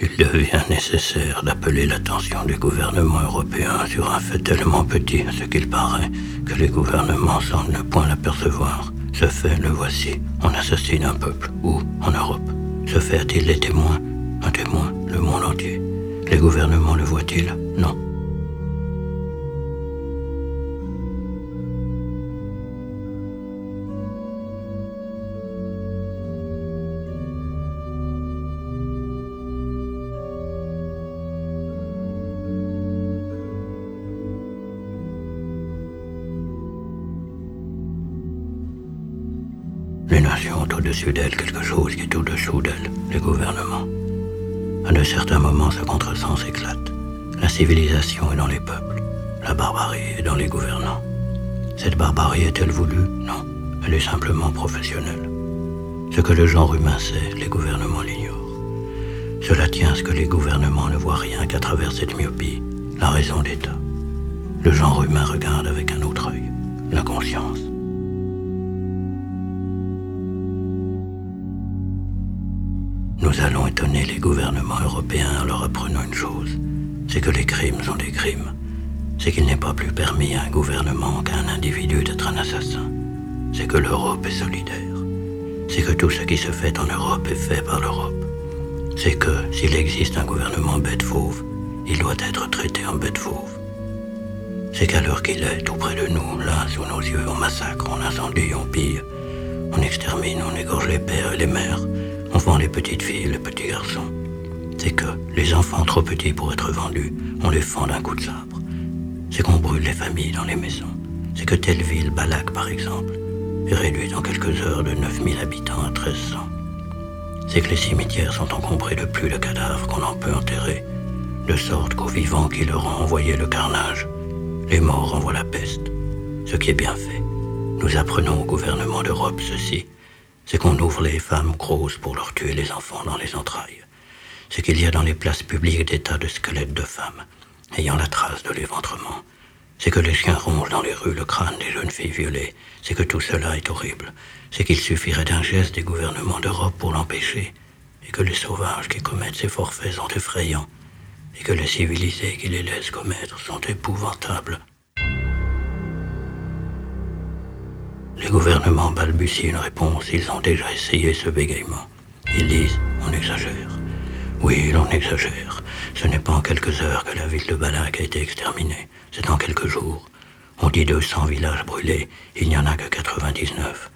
[0.00, 5.44] Il devient nécessaire d'appeler l'attention des gouvernements européens sur un fait tellement petit à ce
[5.44, 6.10] qu'il paraît
[6.46, 8.92] que les gouvernements semblent ne point l'apercevoir.
[9.12, 10.20] Ce fait, le voici.
[10.42, 11.50] On assassine un peuple.
[11.64, 12.48] Où En Europe.
[12.86, 13.98] Ce fait a-t-il des témoins?
[14.42, 15.82] Un témoin, le monde entier.
[16.30, 17.52] Les gouvernements le voient-ils?
[17.76, 17.96] Non.
[40.88, 43.86] D'elles quelque chose qui est au-dessous d'elles, les gouvernements.
[44.86, 46.92] À de certains moments, ce contresens éclate.
[47.40, 49.02] La civilisation est dans les peuples,
[49.42, 51.02] la barbarie est dans les gouvernants.
[51.76, 53.06] Cette barbarie est-elle voulue?
[53.18, 53.44] Non,
[53.86, 55.28] elle est simplement professionnelle.
[56.10, 59.42] Ce que le genre humain sait, les gouvernements l'ignorent.
[59.42, 62.62] Cela tient à ce que les gouvernements ne voient rien qu'à travers cette myopie,
[62.98, 63.76] la raison d'État.
[64.62, 66.50] Le genre humain regarde avec un autre œil,
[66.90, 67.67] la conscience.
[73.28, 76.58] Nous allons étonner les gouvernements européens en leur apprenant une chose,
[77.08, 78.54] c'est que les crimes sont des crimes.
[79.18, 82.90] C'est qu'il n'est pas plus permis à un gouvernement qu'à un individu d'être un assassin.
[83.52, 84.96] C'est que l'Europe est solidaire.
[85.68, 88.24] C'est que tout ce qui se fait en Europe est fait par l'Europe.
[88.96, 91.44] C'est que s'il existe un gouvernement bête fauve,
[91.86, 93.58] il doit être traité en bête fauve.
[94.72, 97.90] C'est qu'à l'heure qu'il est, tout près de nous, là, sous nos yeux, on massacre,
[97.90, 99.02] on incendie, on pille,
[99.72, 101.80] on extermine, on égorge les pères et les mères,
[102.38, 104.12] vend les petites filles les petits garçons.
[104.78, 108.20] C'est que les enfants trop petits pour être vendus, on les fend d'un coup de
[108.20, 108.60] sabre.
[109.30, 110.94] C'est qu'on brûle les familles dans les maisons.
[111.34, 113.12] C'est que telle ville, Balak par exemple,
[113.66, 116.38] est réduite en quelques heures de 9000 habitants à 1300.
[117.48, 120.84] C'est que les cimetières sont encombrés de plus de cadavres qu'on en peut enterrer,
[121.46, 124.06] de sorte qu'aux vivants qui leur ont envoyé le carnage,
[124.68, 125.90] les morts envoient la peste.
[126.46, 127.22] Ce qui est bien fait.
[127.80, 129.86] Nous apprenons au gouvernement d'Europe ceci
[130.48, 133.84] c'est qu'on ouvre les femmes grosses pour leur tuer les enfants dans les entrailles.
[134.48, 137.26] C'est qu'il y a dans les places publiques des tas de squelettes de femmes,
[137.76, 139.22] ayant la trace de l'éventrement.
[139.78, 142.54] C'est que les chiens rongent dans les rues le crâne des jeunes filles violées.
[142.80, 144.14] C'est que tout cela est horrible.
[144.50, 147.52] C'est qu'il suffirait d'un geste des gouvernements d'Europe pour l'empêcher.
[148.08, 150.66] Et que les sauvages qui commettent ces forfaits sont effrayants.
[151.38, 154.58] Et que les civilisés qui les laissent commettre sont épouvantables.
[158.20, 161.86] Les gouvernements balbutient une réponse, ils ont déjà essayé ce bégaiement.
[162.36, 163.78] Ils disent, on exagère.
[164.40, 165.62] Oui, l'on exagère.
[165.94, 169.30] Ce n'est pas en quelques heures que la ville de Balak a été exterminée, c'est
[169.30, 170.04] en quelques jours.
[170.60, 173.90] On dit 200 villages brûlés, il n'y en a que 99.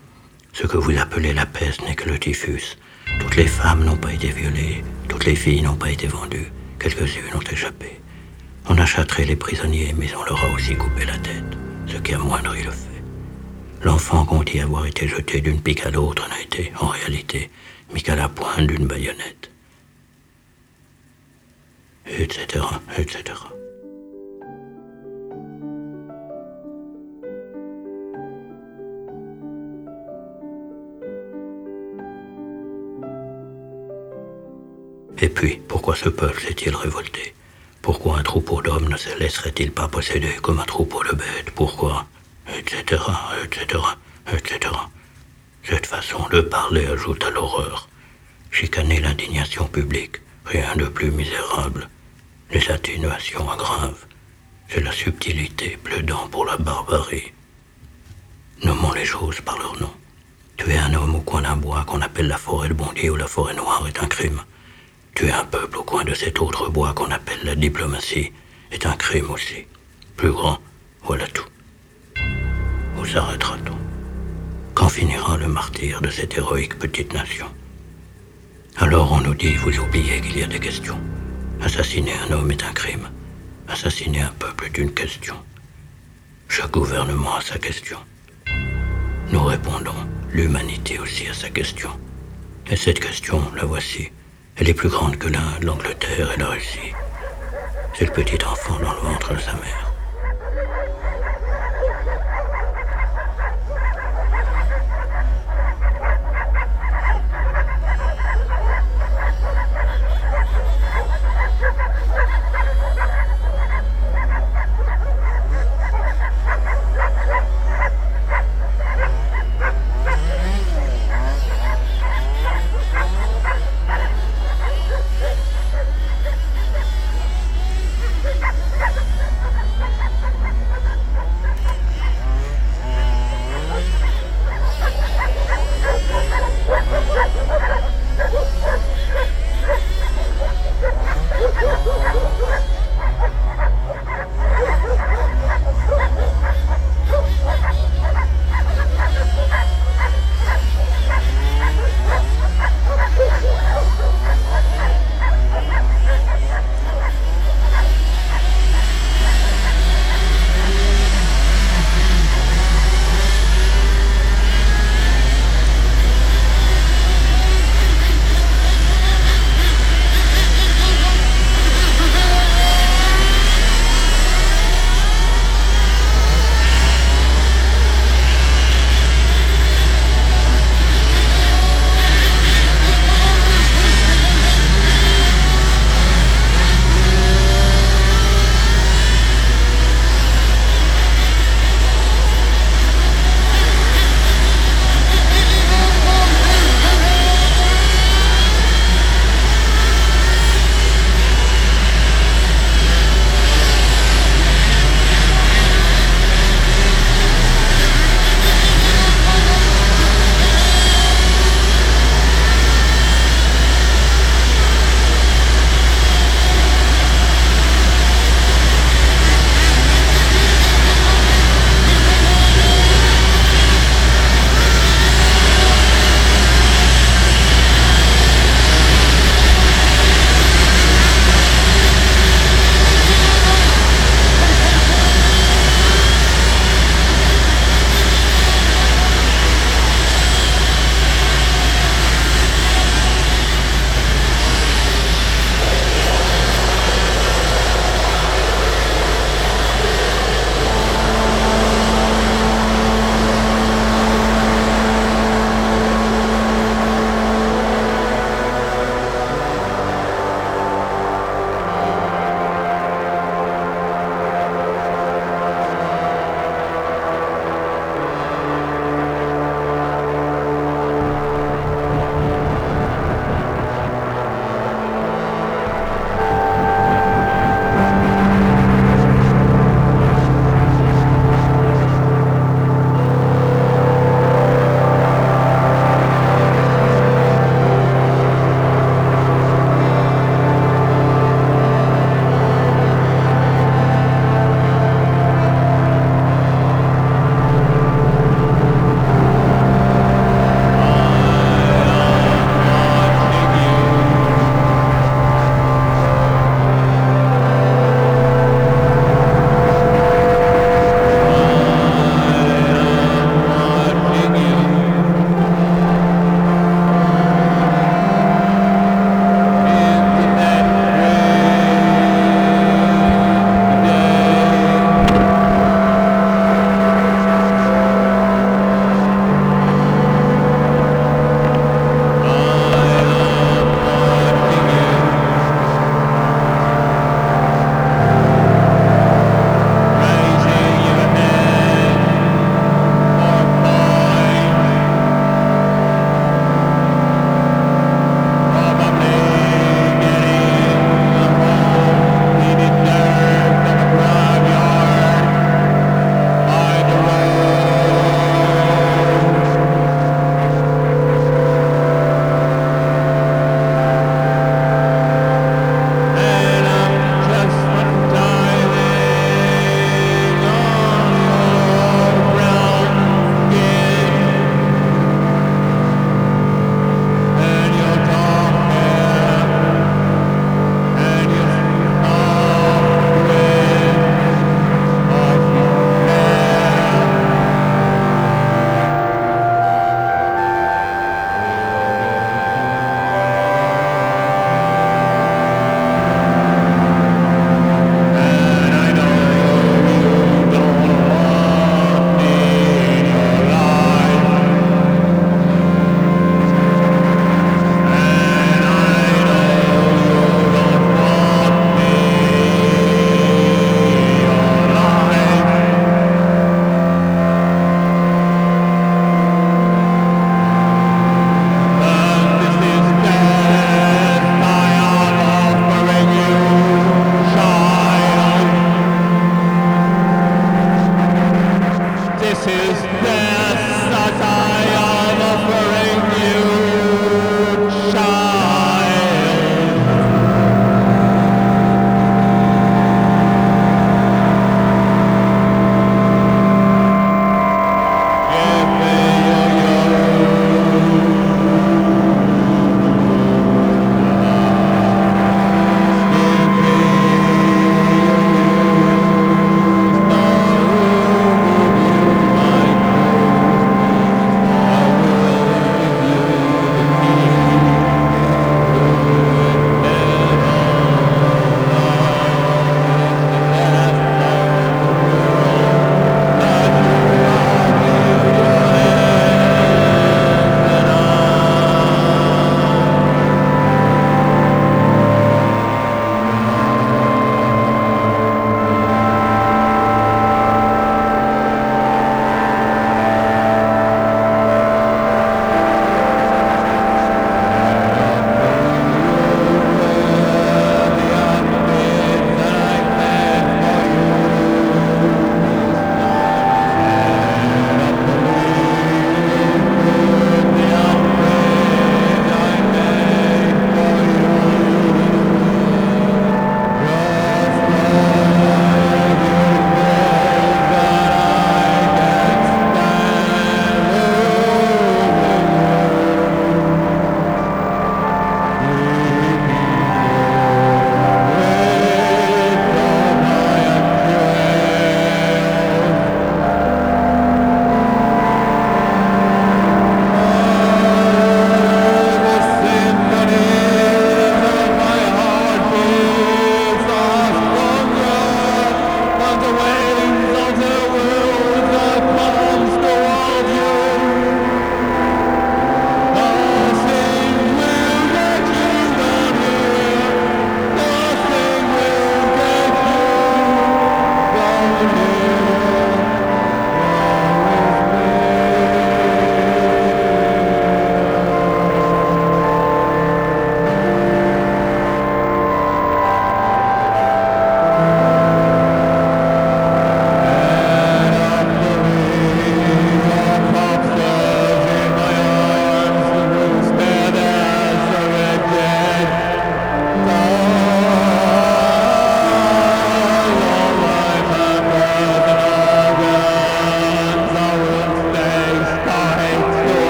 [0.53, 2.79] Ce que vous appelez la peste n'est que le typhus.
[3.19, 7.35] Toutes les femmes n'ont pas été violées, toutes les filles n'ont pas été vendues, quelques-unes
[7.35, 8.01] ont échappé.
[8.69, 11.57] On a châtré les prisonniers, mais on leur a aussi coupé la tête,
[11.87, 12.92] ce qui amoindrit le fait.
[13.83, 17.51] L'enfant qu'on dit avoir été jeté d'une pique à l'autre n'a été, en réalité,
[17.93, 19.51] mis qu'à la pointe d'une baïonnette.
[22.07, 22.65] Etc.,
[22.97, 23.23] etc.
[35.21, 37.35] Et puis, pourquoi ce peuple s'est-il révolté?
[37.81, 41.51] Pourquoi un troupeau d'hommes ne se laisserait-il pas posséder comme un troupeau de bêtes?
[41.55, 42.07] Pourquoi?
[42.57, 43.03] Etc.,
[43.45, 43.83] etc.,
[44.33, 44.73] etc.
[45.65, 47.89] Cette façon de parler ajoute à l'horreur.
[48.51, 51.89] Chicaner l'indignation publique, rien de plus misérable.
[52.51, 54.07] Les atténuations aggravent.
[54.69, 57.33] C'est la subtilité plaidant pour la barbarie.
[58.65, 59.93] Nommons les choses par leur nom.
[60.57, 63.27] Tuer un homme au coin d'un bois qu'on appelle la forêt de Bondier ou la
[63.27, 64.41] forêt noire est un crime.
[65.15, 68.33] Tuer un peuple au coin de cet autre bois qu'on appelle la diplomatie
[68.71, 69.67] est un crime aussi.
[70.17, 70.59] Plus grand,
[71.03, 71.47] voilà tout.
[73.03, 73.77] Où s'arrêtera-t-on
[74.75, 77.47] Quand finira le martyr de cette héroïque petite nation?
[78.77, 81.01] Alors on nous dit, vous oubliez qu'il y a des questions.
[81.61, 83.09] Assassiner un homme est un crime.
[83.67, 85.35] Assassiner un peuple est une question.
[86.47, 87.99] Chaque gouvernement a sa question.
[89.33, 91.91] Nous répondons, l'humanité aussi a sa question.
[92.71, 94.13] Et cette question, la voici.
[94.55, 96.93] Elle est plus grande que l'Inde, l'Angleterre et la Russie.
[97.99, 99.92] C'est le petit enfant dans le ventre de sa mère.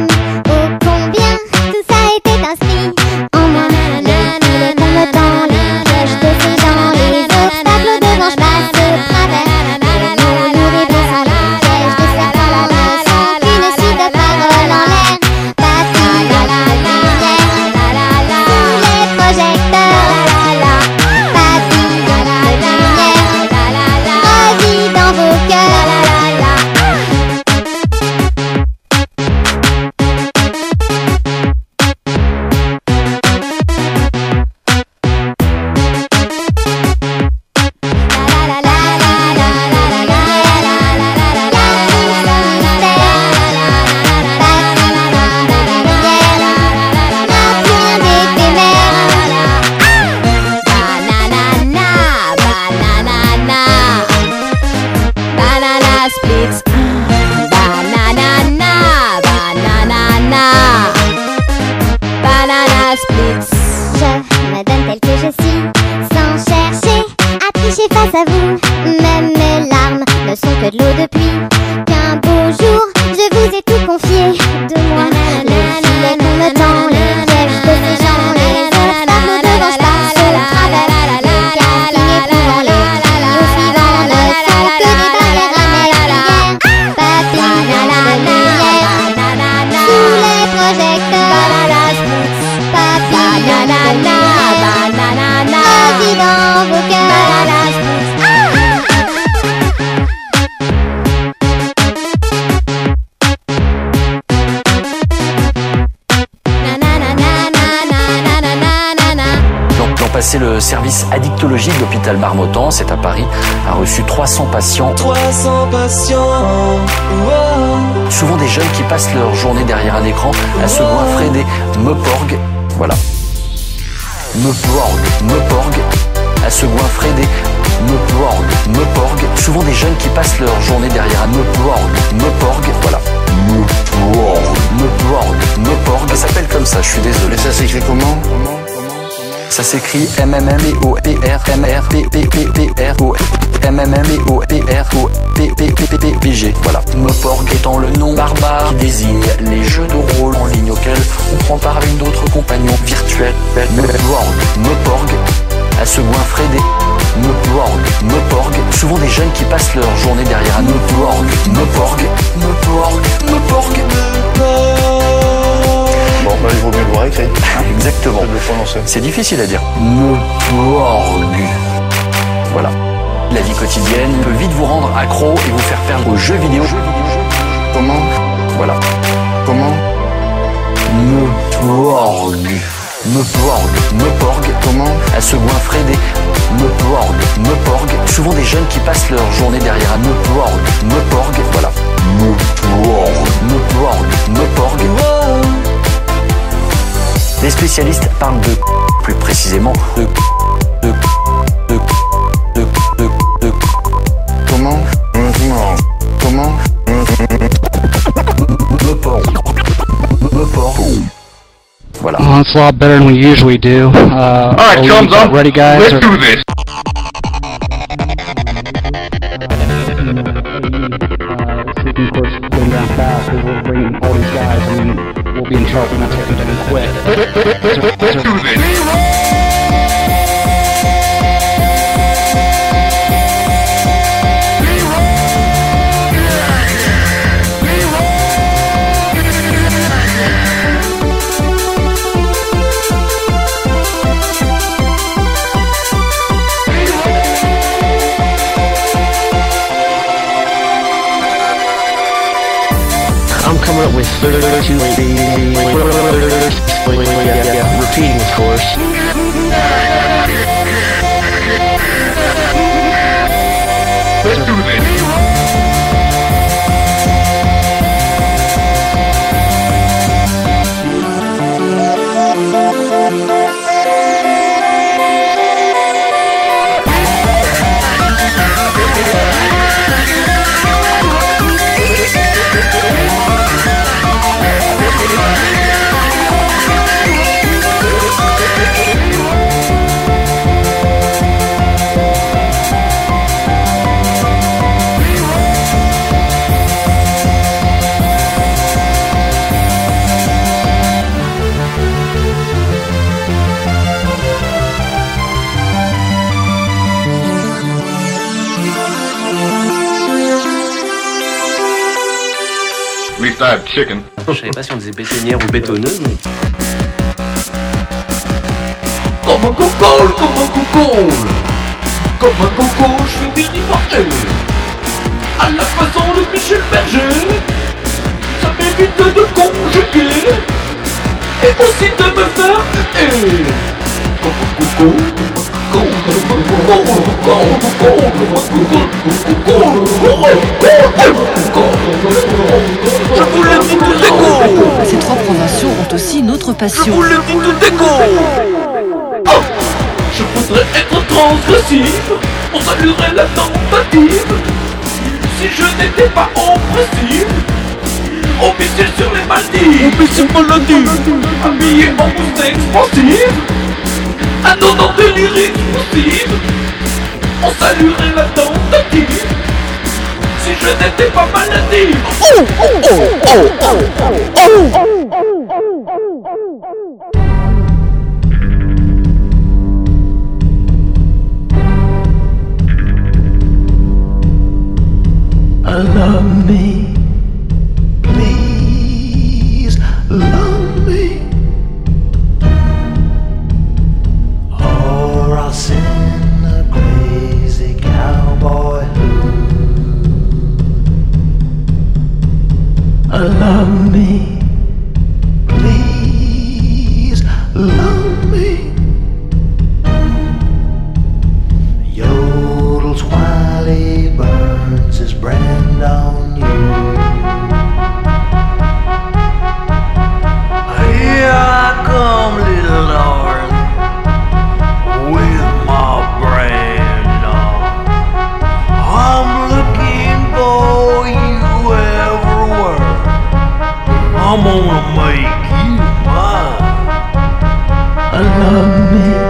[0.00, 0.29] Ceux que
[110.40, 113.24] le service addictologie de l'hôpital Marmottan, c'est à Paris,
[113.68, 116.18] a reçu 300 patients, 300 patients.
[117.24, 118.10] Wow.
[118.10, 120.30] souvent des jeunes qui passent leur journée derrière un écran
[120.64, 121.44] à se goinfrer des
[121.78, 122.38] meuporg.
[122.78, 122.94] Voilà.
[124.36, 125.74] Meuporg, meuporg,
[126.46, 127.28] à se goinfrer des
[127.86, 129.20] meuporg, meuporg.
[129.36, 132.64] Souvent des jeunes qui passent leur journée derrière un meuporg, meuporg.
[132.82, 133.00] Voilà.
[133.46, 136.08] Meuporg, meuporg, meuporg.
[136.10, 137.36] Ça s'appelle comme ça, je suis désolé.
[137.36, 138.59] Ça s'écrit comment?
[139.50, 142.70] Ça s'écrit M M M E O P R M R P P P P
[142.82, 143.16] R O
[143.64, 146.54] M M M E O P R O P P P P P P G.
[146.62, 146.80] Voilà.
[146.96, 151.36] Moporg étant le nom barbare qui désigne les jeux de rôle en ligne auxquels on
[151.44, 153.34] prend part avec d'autres compagnons virtuels.
[153.74, 155.10] Moporg, Moporg,
[155.82, 158.54] à se goinfrer des Moporg, Moporg.
[158.70, 162.00] Souvent des jeunes qui passent leur journée derrière un Moporg, Moporg,
[162.36, 163.80] Moporg, Moporg.
[164.38, 164.79] Bah,
[166.52, 167.24] il vaut mieux le voir écrit.
[167.76, 168.20] Exactement.
[168.20, 168.80] Que de le prononcer.
[168.86, 169.60] C'est difficile à dire.
[169.78, 171.36] Moporg.
[172.52, 172.70] Voilà.
[173.32, 176.64] La vie quotidienne peut vite vous rendre accro et vous faire perdre aux jeux vidéo.
[177.74, 178.00] Comment
[178.56, 178.74] Voilà.
[179.46, 179.72] Comment
[181.62, 182.36] Moporg.
[183.06, 185.96] Meporg, Meporg, Comment à se goinfrer des
[186.62, 191.70] Meporg, Meporg, souvent des jeunes qui passent leur journée derrière un Meporg, Meporg, voilà.
[192.18, 193.10] Meporg,
[193.48, 195.69] Meporg, Meporg.
[197.42, 198.56] Les spécialistes parlent de
[199.02, 200.02] plus précisément de
[200.86, 200.92] de
[201.68, 201.74] de
[202.54, 202.66] de
[202.98, 203.08] de
[203.40, 203.52] de
[204.48, 204.78] Comment
[205.12, 205.74] Comment
[206.20, 206.52] Comment
[208.86, 209.24] Meporg,
[210.32, 210.76] Meporg.
[212.02, 212.18] Voilà.
[212.18, 213.88] Well, it's a lot better than we usually do.
[213.88, 215.32] Uh, All right, about up.
[215.32, 215.80] ready, guys?
[215.80, 216.42] Let's or- do this.
[225.50, 226.88] being sharp enough to come down quick.
[257.80, 259.89] Repeating, of course.
[313.50, 314.02] Have chicken.
[314.28, 316.00] Je savais pas si on disait bétonnière ou bétonneuse.
[316.02, 316.16] mais-
[319.24, 321.14] Comme un cocole, comme un cocole
[322.20, 324.06] Comme un coco, je fais des rimes
[325.40, 327.26] À la façon de Michel Berger
[328.40, 330.30] Ça m'évite de conjuguer
[331.42, 332.60] Et aussi de me faire
[333.00, 333.44] eh.
[334.22, 335.39] Comme un coco,
[344.84, 346.94] Ces trois provinciaux ont aussi une autre Je passion.
[346.94, 347.84] vous le dis tout écho
[349.26, 349.30] Oh.
[350.16, 352.00] Je voudrais être transgressif.
[352.54, 354.24] On saluerait la tentative.
[355.38, 357.26] Si je n'étais pas oppressif.
[358.42, 359.92] Officiel sur les Maldives.
[360.00, 360.90] Officiel Maldives
[361.44, 363.28] Habillé en mousse expansive
[364.44, 365.54] Un donnant de lyrique
[367.42, 369.24] On saluerait la tentative
[370.42, 371.26] Si je n'étais pas
[385.82, 386.89] Love me,
[438.52, 439.29] love me.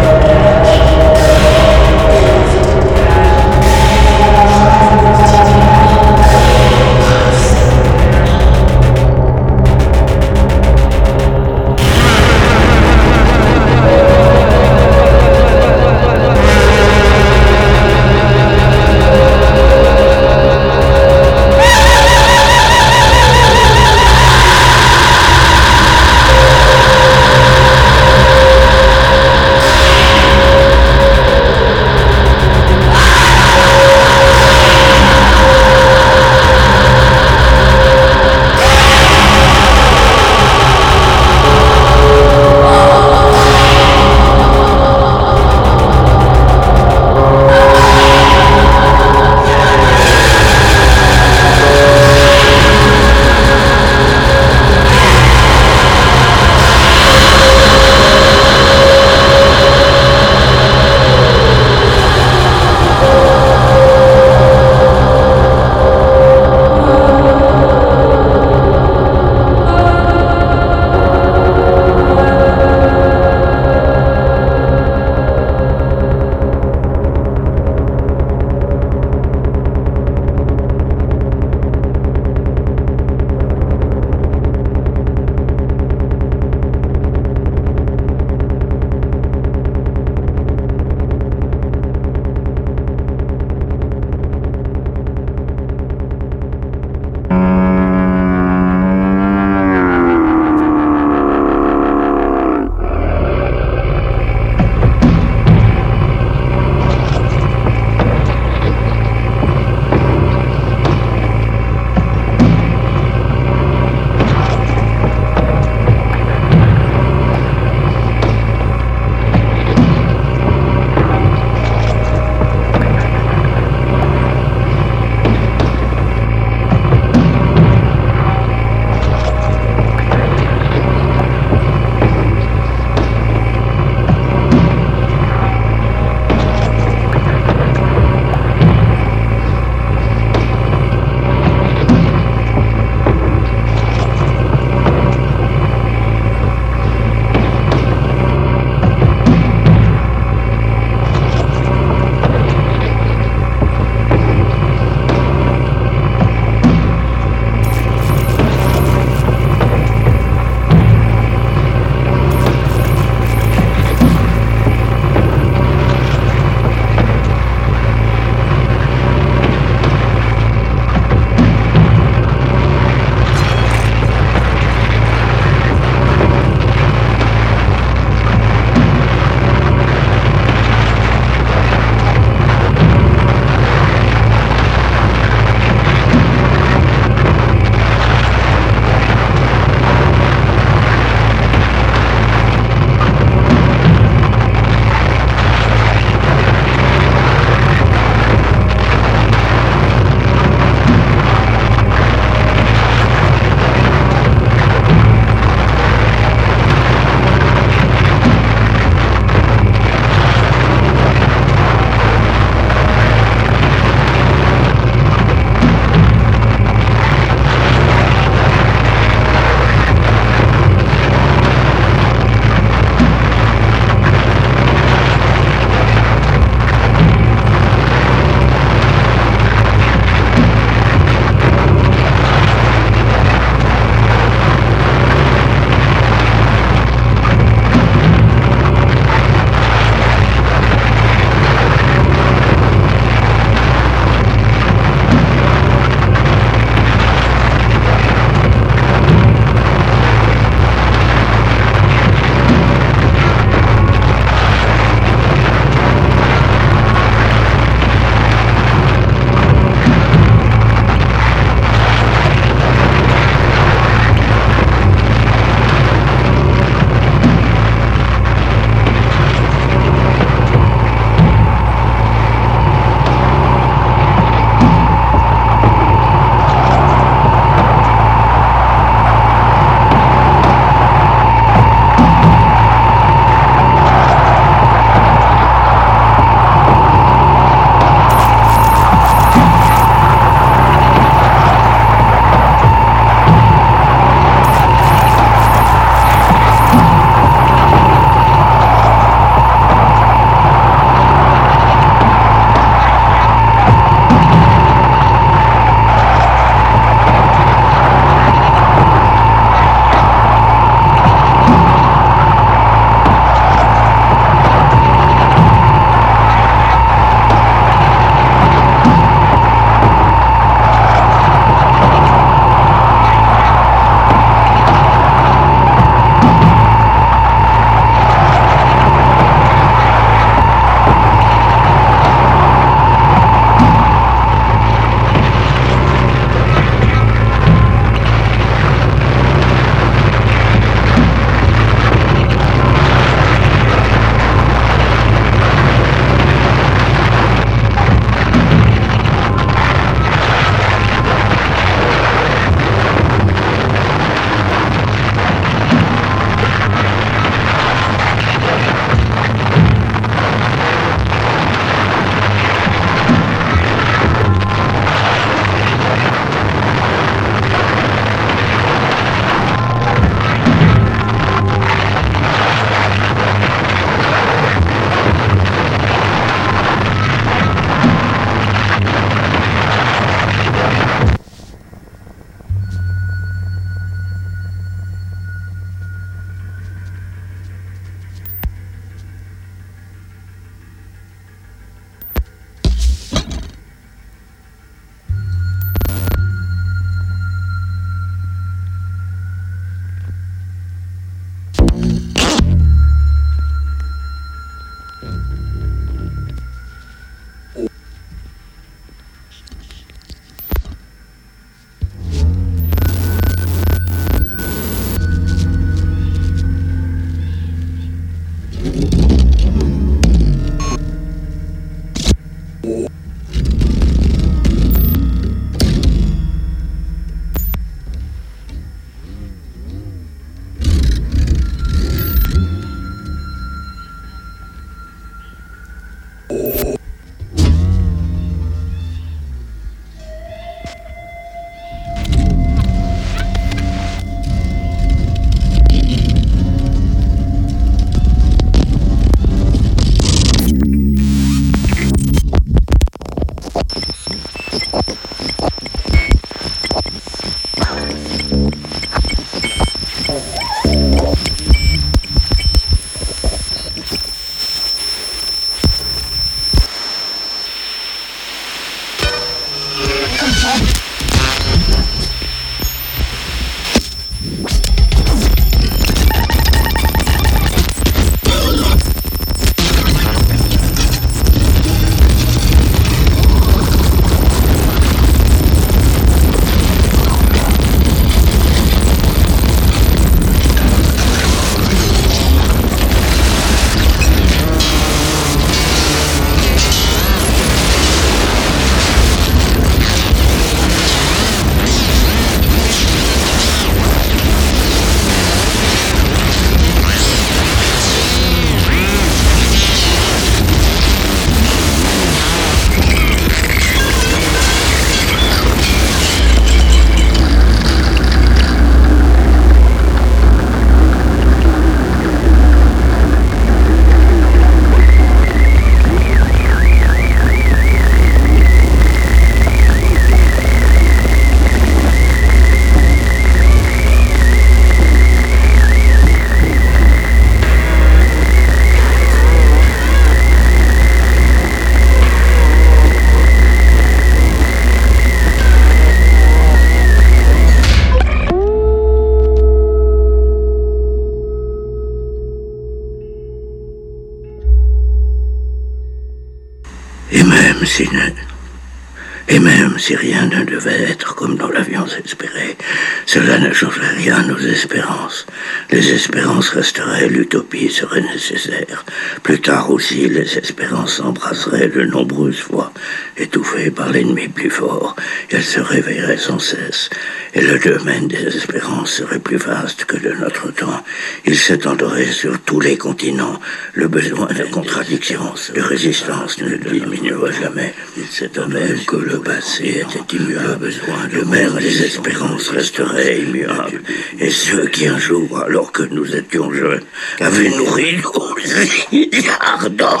[559.88, 562.58] Si rien ne devait être comme nous l'avions espéré,
[563.06, 565.24] cela ne changerait rien à nos espérances.
[565.70, 568.84] Les espérances resteraient, l'utopie serait nécessaire.
[569.22, 572.70] Plus tard aussi, les espérances s'embrasseraient de nombreuses fois,
[573.18, 574.96] étouffées par l'ennemi plus fort.
[575.30, 576.90] Elles se réveilleraient sans cesse,
[577.34, 580.82] et le domaine des espérances serait plus vaste que de notre temps.
[581.24, 583.40] Il s'étendrait sur tous les continents.
[583.74, 585.20] Le besoin de contradiction,
[585.54, 587.74] de résistance ne diminuera jamais.
[587.96, 588.04] Il
[588.48, 590.72] même que le passé était immuable.
[591.12, 593.82] Le même des espérances resterait immuable.
[594.18, 596.84] Et ceux qui un jour, alors que nous étions jeunes,
[597.20, 600.00] avaient nourri nos ardents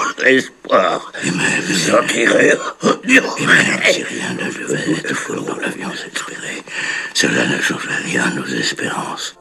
[1.24, 2.58] et même sentiraient
[3.02, 6.62] et même si rien ne devait être comme nous l'avions espéré,
[7.14, 9.37] cela ne changerait rien à nos espérances.